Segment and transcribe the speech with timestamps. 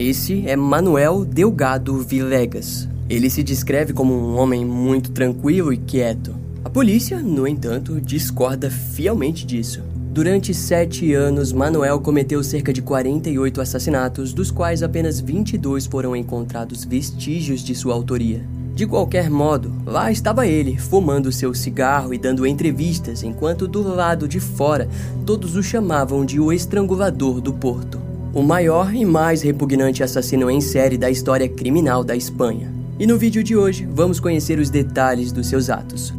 [0.00, 2.88] Esse é Manuel Delgado Vilegas.
[3.06, 6.34] Ele se descreve como um homem muito tranquilo e quieto.
[6.64, 9.82] A polícia, no entanto, discorda fielmente disso.
[10.10, 16.82] Durante sete anos, Manuel cometeu cerca de 48 assassinatos, dos quais apenas 22 foram encontrados
[16.82, 18.42] vestígios de sua autoria.
[18.74, 24.26] De qualquer modo, lá estava ele, fumando seu cigarro e dando entrevistas, enquanto do lado
[24.26, 24.88] de fora
[25.26, 28.00] todos o chamavam de o estrangulador do Porto,
[28.32, 32.72] o maior e mais repugnante assassino em série da história criminal da Espanha.
[32.98, 36.14] E no vídeo de hoje vamos conhecer os detalhes dos seus atos.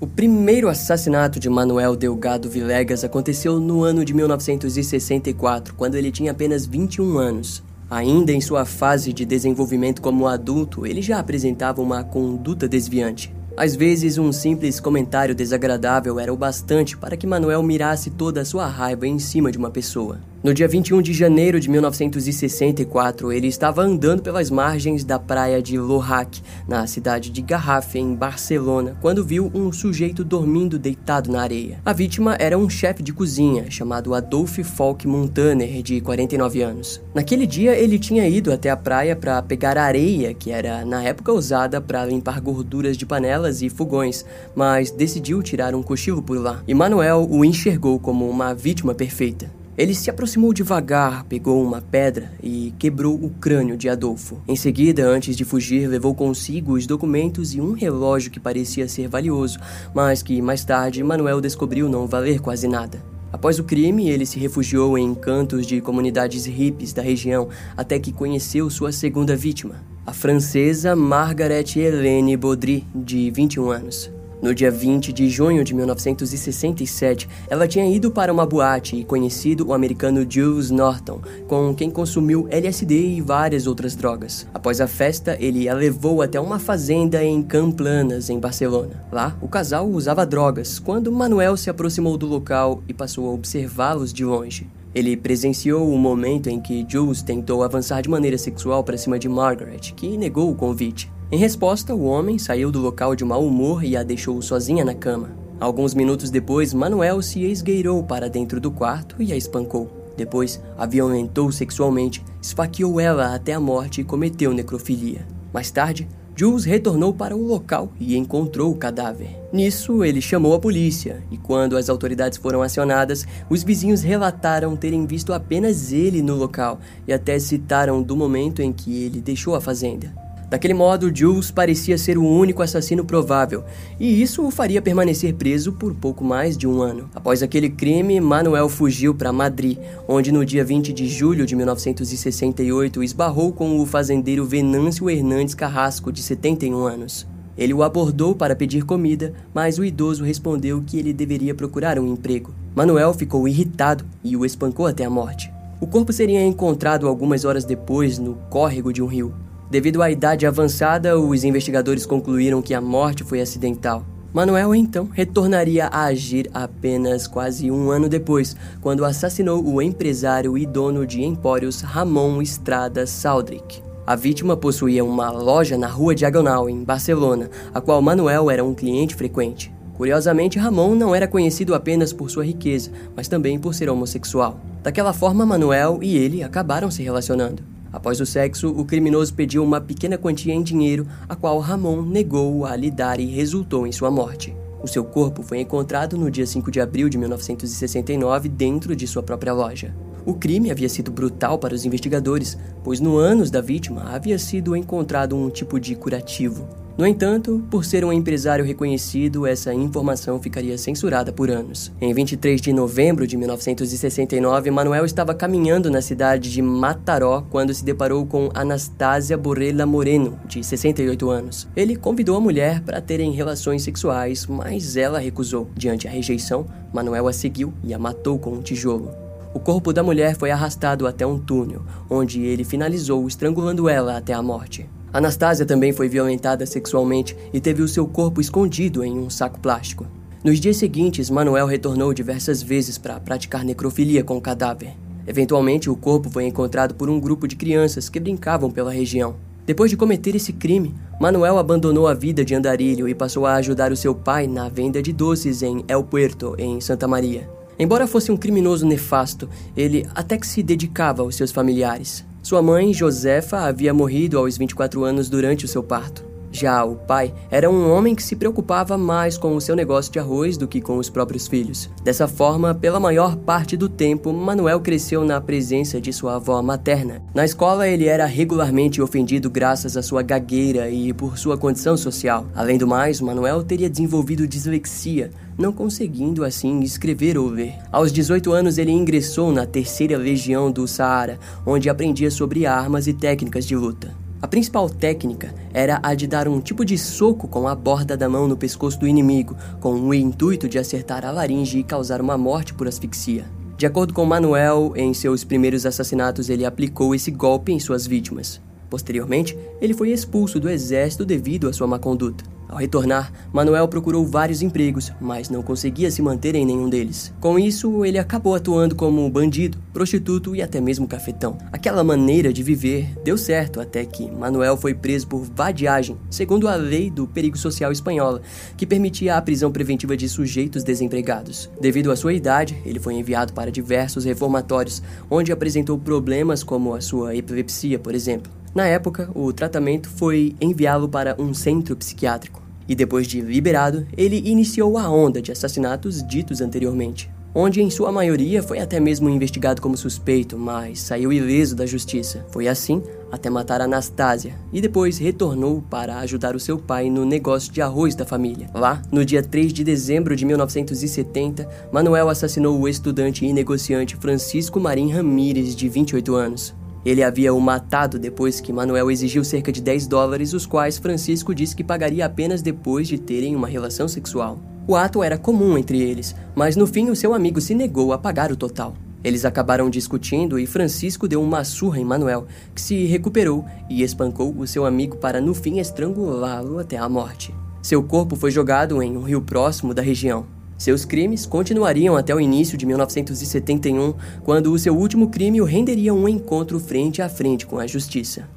[0.00, 6.32] O primeiro assassinato de Manuel Delgado Vilegas aconteceu no ano de 1964, quando ele tinha
[6.32, 7.62] apenas 21 anos.
[7.92, 13.30] Ainda em sua fase de desenvolvimento como adulto, ele já apresentava uma conduta desviante.
[13.54, 18.44] Às vezes, um simples comentário desagradável era o bastante para que Manuel mirasse toda a
[18.46, 20.20] sua raiva em cima de uma pessoa.
[20.42, 25.78] No dia 21 de janeiro de 1964, ele estava andando pelas margens da praia de
[25.78, 31.78] Lohac, na cidade de Garrafa, em Barcelona, quando viu um sujeito dormindo deitado na areia.
[31.84, 37.00] A vítima era um chefe de cozinha chamado Adolphe Falk Montaner, de 49 anos.
[37.14, 41.32] Naquele dia, ele tinha ido até a praia para pegar areia, que era na época
[41.32, 46.64] usada para limpar gorduras de panelas e fogões, mas decidiu tirar um cochilo por lá.
[46.66, 49.61] E Manuel o enxergou como uma vítima perfeita.
[49.76, 54.38] Ele se aproximou devagar, pegou uma pedra e quebrou o crânio de Adolfo.
[54.46, 59.08] Em seguida, antes de fugir, levou consigo os documentos e um relógio que parecia ser
[59.08, 59.58] valioso,
[59.94, 63.02] mas que mais tarde Manuel descobriu não valer quase nada.
[63.32, 68.12] Após o crime, ele se refugiou em cantos de comunidades hippies da região até que
[68.12, 74.10] conheceu sua segunda vítima, a francesa Margaret Helene Baudry, de 21 anos.
[74.42, 79.68] No dia 20 de junho de 1967, ela tinha ido para uma boate e conhecido
[79.68, 84.44] o americano Jules Norton, com quem consumiu LSD e várias outras drogas.
[84.52, 89.04] Após a festa, ele a levou até uma fazenda em Camplanas, em Barcelona.
[89.12, 94.12] Lá, o casal usava drogas quando Manuel se aproximou do local e passou a observá-los
[94.12, 94.66] de longe.
[94.92, 99.28] Ele presenciou o momento em que Jules tentou avançar de maneira sexual para cima de
[99.28, 101.08] Margaret, que negou o convite.
[101.32, 104.92] Em resposta, o homem saiu do local de mau humor e a deixou sozinha na
[104.92, 105.30] cama.
[105.58, 109.90] Alguns minutos depois, Manuel se esgueirou para dentro do quarto e a espancou.
[110.14, 115.26] Depois, a violentou sexualmente, esfaqueou ela até a morte e cometeu necrofilia.
[115.54, 116.06] Mais tarde,
[116.36, 119.30] Jules retornou para o local e encontrou o cadáver.
[119.50, 125.06] Nisso, ele chamou a polícia, e quando as autoridades foram acionadas, os vizinhos relataram terem
[125.06, 126.78] visto apenas ele no local
[127.08, 130.12] e até citaram do momento em que ele deixou a fazenda.
[130.52, 133.64] Daquele modo, Jules parecia ser o único assassino provável,
[133.98, 137.08] e isso o faria permanecer preso por pouco mais de um ano.
[137.14, 143.02] Após aquele crime, Manuel fugiu para Madrid, onde no dia 20 de julho de 1968
[143.02, 147.26] esbarrou com o fazendeiro Venâncio Hernandes Carrasco, de 71 anos.
[147.56, 152.06] Ele o abordou para pedir comida, mas o idoso respondeu que ele deveria procurar um
[152.06, 152.52] emprego.
[152.74, 155.50] Manuel ficou irritado e o espancou até a morte.
[155.80, 159.32] O corpo seria encontrado algumas horas depois no córrego de um rio.
[159.72, 164.04] Devido à idade avançada, os investigadores concluíram que a morte foi acidental.
[164.30, 170.66] Manuel então retornaria a agir apenas quase um ano depois, quando assassinou o empresário e
[170.66, 173.82] dono de empórios Ramon Estrada Saldrick.
[174.06, 178.74] A vítima possuía uma loja na Rua Diagonal, em Barcelona, a qual Manuel era um
[178.74, 179.72] cliente frequente.
[179.94, 184.60] Curiosamente, Ramon não era conhecido apenas por sua riqueza, mas também por ser homossexual.
[184.82, 187.72] Daquela forma, Manuel e ele acabaram se relacionando.
[187.92, 192.64] Após o sexo, o criminoso pediu uma pequena quantia em dinheiro, a qual Ramon negou
[192.64, 194.56] a lhe dar e resultou em sua morte.
[194.82, 199.22] O seu corpo foi encontrado no dia 5 de abril de 1969 dentro de sua
[199.22, 199.94] própria loja.
[200.24, 204.74] O crime havia sido brutal para os investigadores, pois no ânus da vítima havia sido
[204.74, 206.81] encontrado um tipo de curativo.
[206.96, 211.90] No entanto, por ser um empresário reconhecido, essa informação ficaria censurada por anos.
[211.98, 217.82] Em 23 de novembro de 1969, Manuel estava caminhando na cidade de Mataró quando se
[217.82, 221.66] deparou com Anastasia Borrella Moreno, de 68 anos.
[221.74, 225.70] Ele convidou a mulher para terem relações sexuais, mas ela recusou.
[225.74, 229.10] Diante a rejeição, Manuel a seguiu e a matou com um tijolo.
[229.54, 234.34] O corpo da mulher foi arrastado até um túnel, onde ele finalizou estrangulando ela até
[234.34, 234.88] a morte.
[235.12, 240.06] Anastasia também foi violentada sexualmente e teve o seu corpo escondido em um saco plástico.
[240.42, 244.94] Nos dias seguintes, Manuel retornou diversas vezes para praticar necrofilia com o cadáver.
[245.26, 249.36] Eventualmente, o corpo foi encontrado por um grupo de crianças que brincavam pela região.
[249.64, 253.92] Depois de cometer esse crime, Manuel abandonou a vida de andarilho e passou a ajudar
[253.92, 257.48] o seu pai na venda de doces em El Puerto, em Santa Maria.
[257.78, 262.24] Embora fosse um criminoso nefasto, ele até que se dedicava aos seus familiares.
[262.42, 266.31] Sua mãe, Josefa, havia morrido aos 24 anos durante o seu parto.
[266.52, 270.18] Já o pai era um homem que se preocupava mais com o seu negócio de
[270.18, 271.88] arroz do que com os próprios filhos.
[272.04, 277.22] Dessa forma, pela maior parte do tempo, Manuel cresceu na presença de sua avó materna.
[277.34, 282.46] Na escola, ele era regularmente ofendido graças à sua gagueira e por sua condição social.
[282.54, 287.74] Além do mais, Manuel teria desenvolvido dislexia, não conseguindo assim escrever ou ler.
[287.90, 293.14] Aos 18 anos, ele ingressou na Terceira Legião do Saara, onde aprendia sobre armas e
[293.14, 294.21] técnicas de luta.
[294.42, 298.28] A principal técnica era a de dar um tipo de soco com a borda da
[298.28, 302.36] mão no pescoço do inimigo, com o intuito de acertar a laringe e causar uma
[302.36, 303.44] morte por asfixia.
[303.78, 308.60] De acordo com Manuel, em seus primeiros assassinatos ele aplicou esse golpe em suas vítimas.
[308.90, 312.44] Posteriormente, ele foi expulso do exército devido à sua má conduta.
[312.72, 317.30] Ao retornar, Manuel procurou vários empregos, mas não conseguia se manter em nenhum deles.
[317.38, 321.58] Com isso, ele acabou atuando como bandido, prostituto e até mesmo cafetão.
[321.70, 326.74] Aquela maneira de viver deu certo até que Manuel foi preso por vadiagem, segundo a
[326.74, 328.40] lei do perigo social espanhola,
[328.74, 331.70] que permitia a prisão preventiva de sujeitos desempregados.
[331.78, 337.02] Devido à sua idade, ele foi enviado para diversos reformatórios, onde apresentou problemas como a
[337.02, 338.50] sua epilepsia, por exemplo.
[338.74, 344.42] Na época, o tratamento foi enviá-lo para um centro psiquiátrico e depois de liberado, ele
[344.44, 349.82] iniciou a onda de assassinatos ditos anteriormente, onde em sua maioria foi até mesmo investigado
[349.82, 352.44] como suspeito, mas saiu ileso da justiça.
[352.50, 357.72] Foi assim até matar Anastasia e depois retornou para ajudar o seu pai no negócio
[357.72, 358.70] de arroz da família.
[358.74, 364.78] Lá, no dia 3 de dezembro de 1970, Manuel assassinou o estudante e negociante Francisco
[364.78, 366.74] Marim Ramírez, de 28 anos.
[367.04, 371.54] Ele havia o matado depois que Manuel exigiu cerca de 10 dólares, os quais Francisco
[371.54, 374.58] disse que pagaria apenas depois de terem uma relação sexual.
[374.86, 378.18] O ato era comum entre eles, mas no fim o seu amigo se negou a
[378.18, 378.94] pagar o total.
[379.24, 384.52] Eles acabaram discutindo e Francisco deu uma surra em Manuel, que se recuperou e espancou
[384.56, 387.54] o seu amigo para no fim estrangulá-lo até a morte.
[387.82, 390.46] Seu corpo foi jogado em um rio próximo da região.
[390.82, 396.12] Seus crimes continuariam até o início de 1971, quando o seu último crime o renderia
[396.12, 398.48] um encontro frente a frente com a justiça.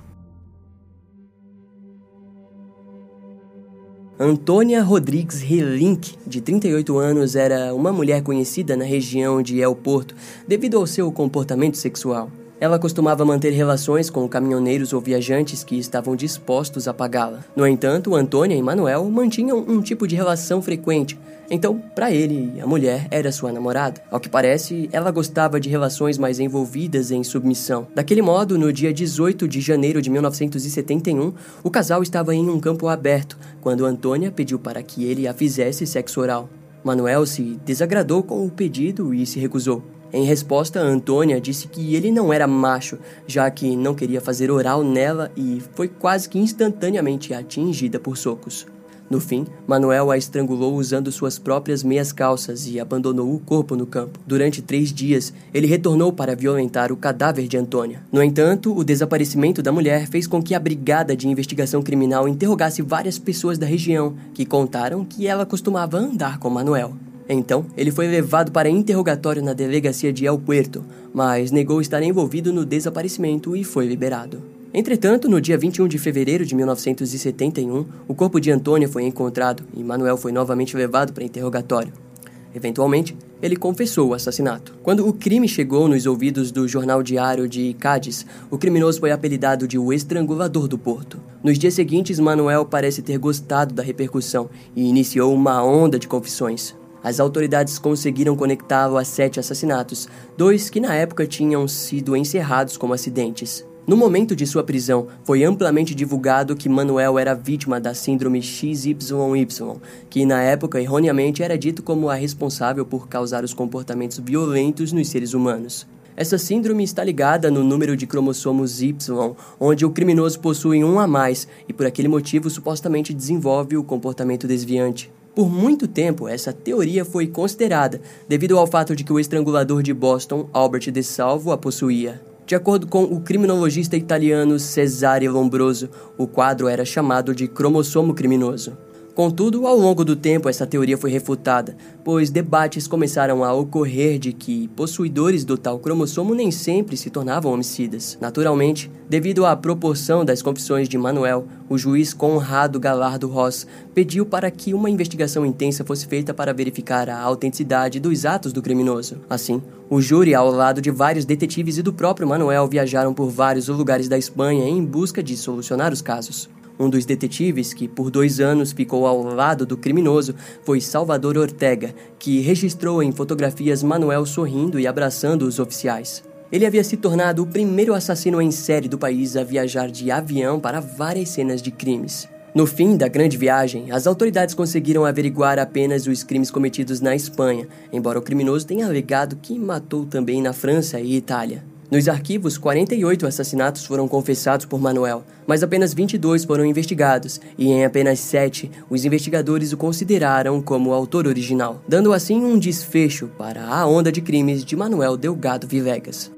[4.20, 10.16] Antônia Rodrigues Relink, de 38 anos, era uma mulher conhecida na região de El Porto
[10.48, 12.32] devido ao seu comportamento sexual.
[12.60, 17.46] Ela costumava manter relações com caminhoneiros ou viajantes que estavam dispostos a pagá-la.
[17.56, 21.20] No entanto, Antônia e Manuel mantinham um tipo de relação frequente,
[21.50, 24.02] então, para ele, a mulher era sua namorada.
[24.10, 27.88] Ao que parece, ela gostava de relações mais envolvidas em submissão.
[27.94, 31.34] Daquele modo, no dia 18 de janeiro de 1971,
[31.64, 35.86] o casal estava em um campo aberto quando Antônia pediu para que ele a fizesse
[35.86, 36.50] sexo oral.
[36.84, 39.84] Manuel se desagradou com o pedido e se recusou.
[40.14, 44.84] Em resposta, Antônia disse que ele não era macho, já que não queria fazer oral
[44.84, 48.66] nela e foi quase que instantaneamente atingida por socos.
[49.10, 53.86] No fim, Manuel a estrangulou usando suas próprias meias calças e abandonou o corpo no
[53.86, 54.20] campo.
[54.26, 58.02] Durante três dias, ele retornou para violentar o cadáver de Antônia.
[58.12, 62.82] No entanto, o desaparecimento da mulher fez com que a Brigada de Investigação Criminal interrogasse
[62.82, 66.94] várias pessoas da região, que contaram que ela costumava andar com Manuel.
[67.28, 70.84] Então, ele foi levado para interrogatório na delegacia de El Puerto,
[71.14, 74.55] mas negou estar envolvido no desaparecimento e foi liberado.
[74.78, 79.82] Entretanto, no dia 21 de fevereiro de 1971, o corpo de Antônia foi encontrado e
[79.82, 81.94] Manuel foi novamente levado para interrogatório.
[82.54, 84.76] Eventualmente, ele confessou o assassinato.
[84.84, 89.66] Quando o crime chegou nos ouvidos do jornal diário de Cádiz, o criminoso foi apelidado
[89.66, 91.22] de o estrangulador do Porto.
[91.42, 96.76] Nos dias seguintes, Manuel parece ter gostado da repercussão e iniciou uma onda de confissões.
[97.02, 102.94] As autoridades conseguiram conectá-lo a sete assassinatos, dois que na época tinham sido encerrados como
[102.94, 103.66] acidentes.
[103.88, 108.96] No momento de sua prisão, foi amplamente divulgado que Manuel era vítima da síndrome XYY,
[110.10, 115.08] que na época erroneamente era dito como a responsável por causar os comportamentos violentos nos
[115.10, 115.86] seres humanos.
[116.18, 118.96] Essa síndrome está ligada no número de cromossomos Y,
[119.60, 124.48] onde o criminoso possui um a mais e por aquele motivo supostamente desenvolve o comportamento
[124.48, 125.12] desviante.
[125.36, 129.94] Por muito tempo, essa teoria foi considerada, devido ao fato de que o estrangulador de
[129.94, 132.20] Boston, Albert De Salvo, a possuía.
[132.46, 138.78] De acordo com o criminologista italiano Cesare Lombroso, o quadro era chamado de cromossomo criminoso.
[139.16, 144.34] Contudo, ao longo do tempo, essa teoria foi refutada, pois debates começaram a ocorrer de
[144.34, 148.18] que possuidores do tal cromossomo nem sempre se tornavam homicidas.
[148.20, 154.52] Naturalmente, devido à proporção das confissões de Manuel, o juiz Conrado Galardo Ross pediu para
[154.52, 159.22] que uma investigação intensa fosse feita para verificar a autenticidade dos atos do criminoso.
[159.30, 163.70] Assim, o júri, ao lado de vários detetives e do próprio Manuel, viajaram por vários
[163.70, 166.50] lugares da Espanha em busca de solucionar os casos.
[166.80, 171.96] Um dos detetives que por dois anos ficou ao lado do criminoso foi Salvador Ortega,
[172.20, 176.24] que registrou em fotografias Manuel sorrindo e abraçando os oficiais.
[176.52, 180.60] Ele havia se tornado o primeiro assassino em série do país a viajar de avião
[180.60, 182.28] para várias cenas de crimes.
[182.54, 187.68] No fim da grande viagem, as autoridades conseguiram averiguar apenas os crimes cometidos na Espanha,
[187.92, 191.66] embora o criminoso tenha alegado que matou também na França e Itália.
[191.90, 197.86] Nos arquivos, 48 assassinatos foram confessados por Manuel, mas apenas 22 foram investigados, e em
[197.86, 203.64] apenas 7, os investigadores o consideraram como o autor original, dando assim um desfecho para
[203.68, 206.32] a onda de crimes de Manuel Delgado Vilegas.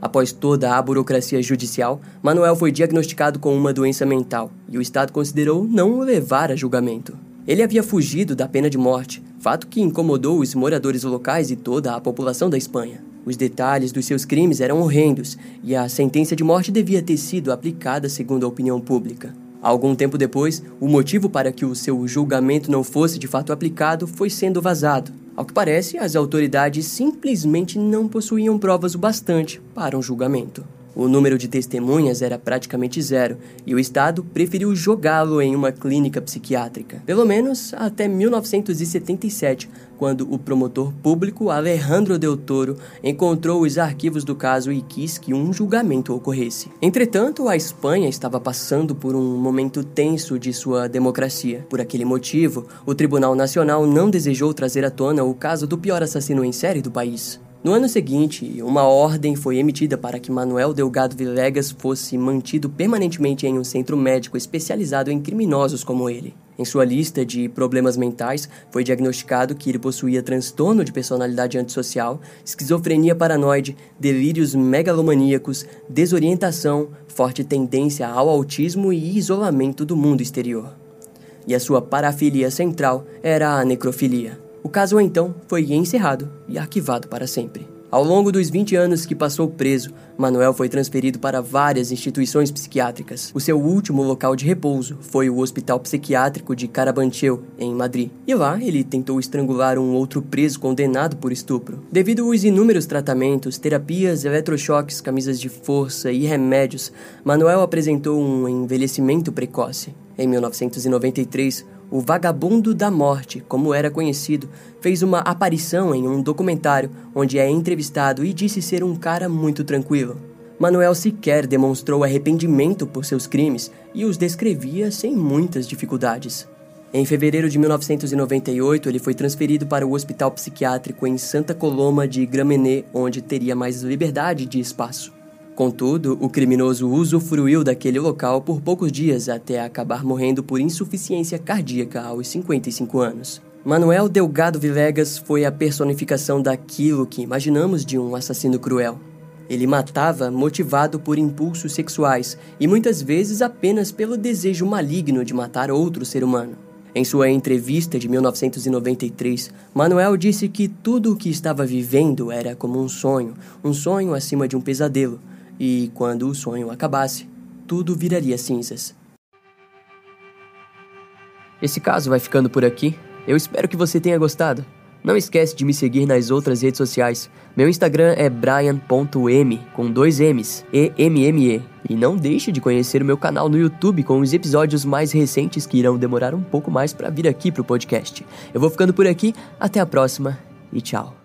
[0.00, 5.12] Após toda a burocracia judicial, Manuel foi diagnosticado com uma doença mental e o Estado
[5.12, 7.29] considerou não o levar a julgamento.
[7.50, 11.96] Ele havia fugido da pena de morte, fato que incomodou os moradores locais e toda
[11.96, 13.02] a população da Espanha.
[13.26, 17.50] Os detalhes dos seus crimes eram horrendos e a sentença de morte devia ter sido
[17.50, 19.34] aplicada segundo a opinião pública.
[19.60, 24.06] Algum tempo depois, o motivo para que o seu julgamento não fosse de fato aplicado
[24.06, 25.10] foi sendo vazado.
[25.34, 30.64] Ao que parece, as autoridades simplesmente não possuíam provas o bastante para um julgamento.
[30.94, 36.20] O número de testemunhas era praticamente zero e o Estado preferiu jogá-lo em uma clínica
[36.20, 44.24] psiquiátrica, pelo menos até 1977, quando o promotor público Alejandro Del Toro encontrou os arquivos
[44.24, 46.70] do caso e quis que um julgamento ocorresse.
[46.80, 51.66] Entretanto, a Espanha estava passando por um momento tenso de sua democracia.
[51.68, 56.02] Por aquele motivo, o Tribunal Nacional não desejou trazer à tona o caso do pior
[56.02, 57.38] assassino em série do país.
[57.62, 63.46] No ano seguinte, uma ordem foi emitida para que Manuel Delgado Vilegas fosse mantido permanentemente
[63.46, 66.34] em um centro médico especializado em criminosos como ele.
[66.58, 72.18] Em sua lista de problemas mentais, foi diagnosticado que ele possuía transtorno de personalidade antissocial,
[72.42, 80.74] esquizofrenia paranoide, delírios megalomaníacos, desorientação, forte tendência ao autismo e isolamento do mundo exterior.
[81.46, 84.49] E a sua parafilia central era a necrofilia.
[84.62, 87.66] O caso então foi encerrado e arquivado para sempre.
[87.90, 93.32] Ao longo dos 20 anos que passou preso, Manuel foi transferido para várias instituições psiquiátricas.
[93.34, 98.10] O seu último local de repouso foi o Hospital Psiquiátrico de Carabanchel, em Madrid.
[98.28, 101.84] E lá ele tentou estrangular um outro preso condenado por estupro.
[101.90, 106.92] Devido aos inúmeros tratamentos, terapias, eletrochoques, camisas de força e remédios,
[107.24, 109.92] Manuel apresentou um envelhecimento precoce.
[110.16, 114.48] Em 1993, o Vagabundo da Morte, como era conhecido,
[114.80, 119.64] fez uma aparição em um documentário onde é entrevistado e disse ser um cara muito
[119.64, 120.16] tranquilo.
[120.58, 126.46] Manuel sequer demonstrou arrependimento por seus crimes e os descrevia sem muitas dificuldades.
[126.92, 132.26] Em fevereiro de 1998, ele foi transferido para o hospital psiquiátrico em Santa Coloma de
[132.26, 135.19] Gramenet, onde teria mais liberdade de espaço.
[135.60, 142.00] Contudo, o criminoso usufruiu daquele local por poucos dias até acabar morrendo por insuficiência cardíaca
[142.00, 143.42] aos 55 anos.
[143.62, 148.98] Manuel Delgado Vilegas foi a personificação daquilo que imaginamos de um assassino cruel.
[149.50, 155.70] Ele matava motivado por impulsos sexuais e muitas vezes apenas pelo desejo maligno de matar
[155.70, 156.56] outro ser humano.
[156.94, 162.82] Em sua entrevista de 1993, Manuel disse que tudo o que estava vivendo era como
[162.82, 165.20] um sonho, um sonho acima de um pesadelo,
[165.60, 167.28] e quando o sonho acabasse,
[167.66, 168.96] tudo viraria cinzas.
[171.60, 172.98] Esse caso vai ficando por aqui.
[173.28, 174.64] Eu espero que você tenha gostado.
[175.04, 177.30] Não esquece de me seguir nas outras redes sociais.
[177.56, 181.62] Meu Instagram é brian.m com dois M's, E M M E.
[181.88, 185.66] E não deixe de conhecer o meu canal no YouTube com os episódios mais recentes
[185.66, 188.26] que irão demorar um pouco mais para vir aqui pro podcast.
[188.52, 190.38] Eu vou ficando por aqui, até a próxima
[190.72, 191.19] e tchau.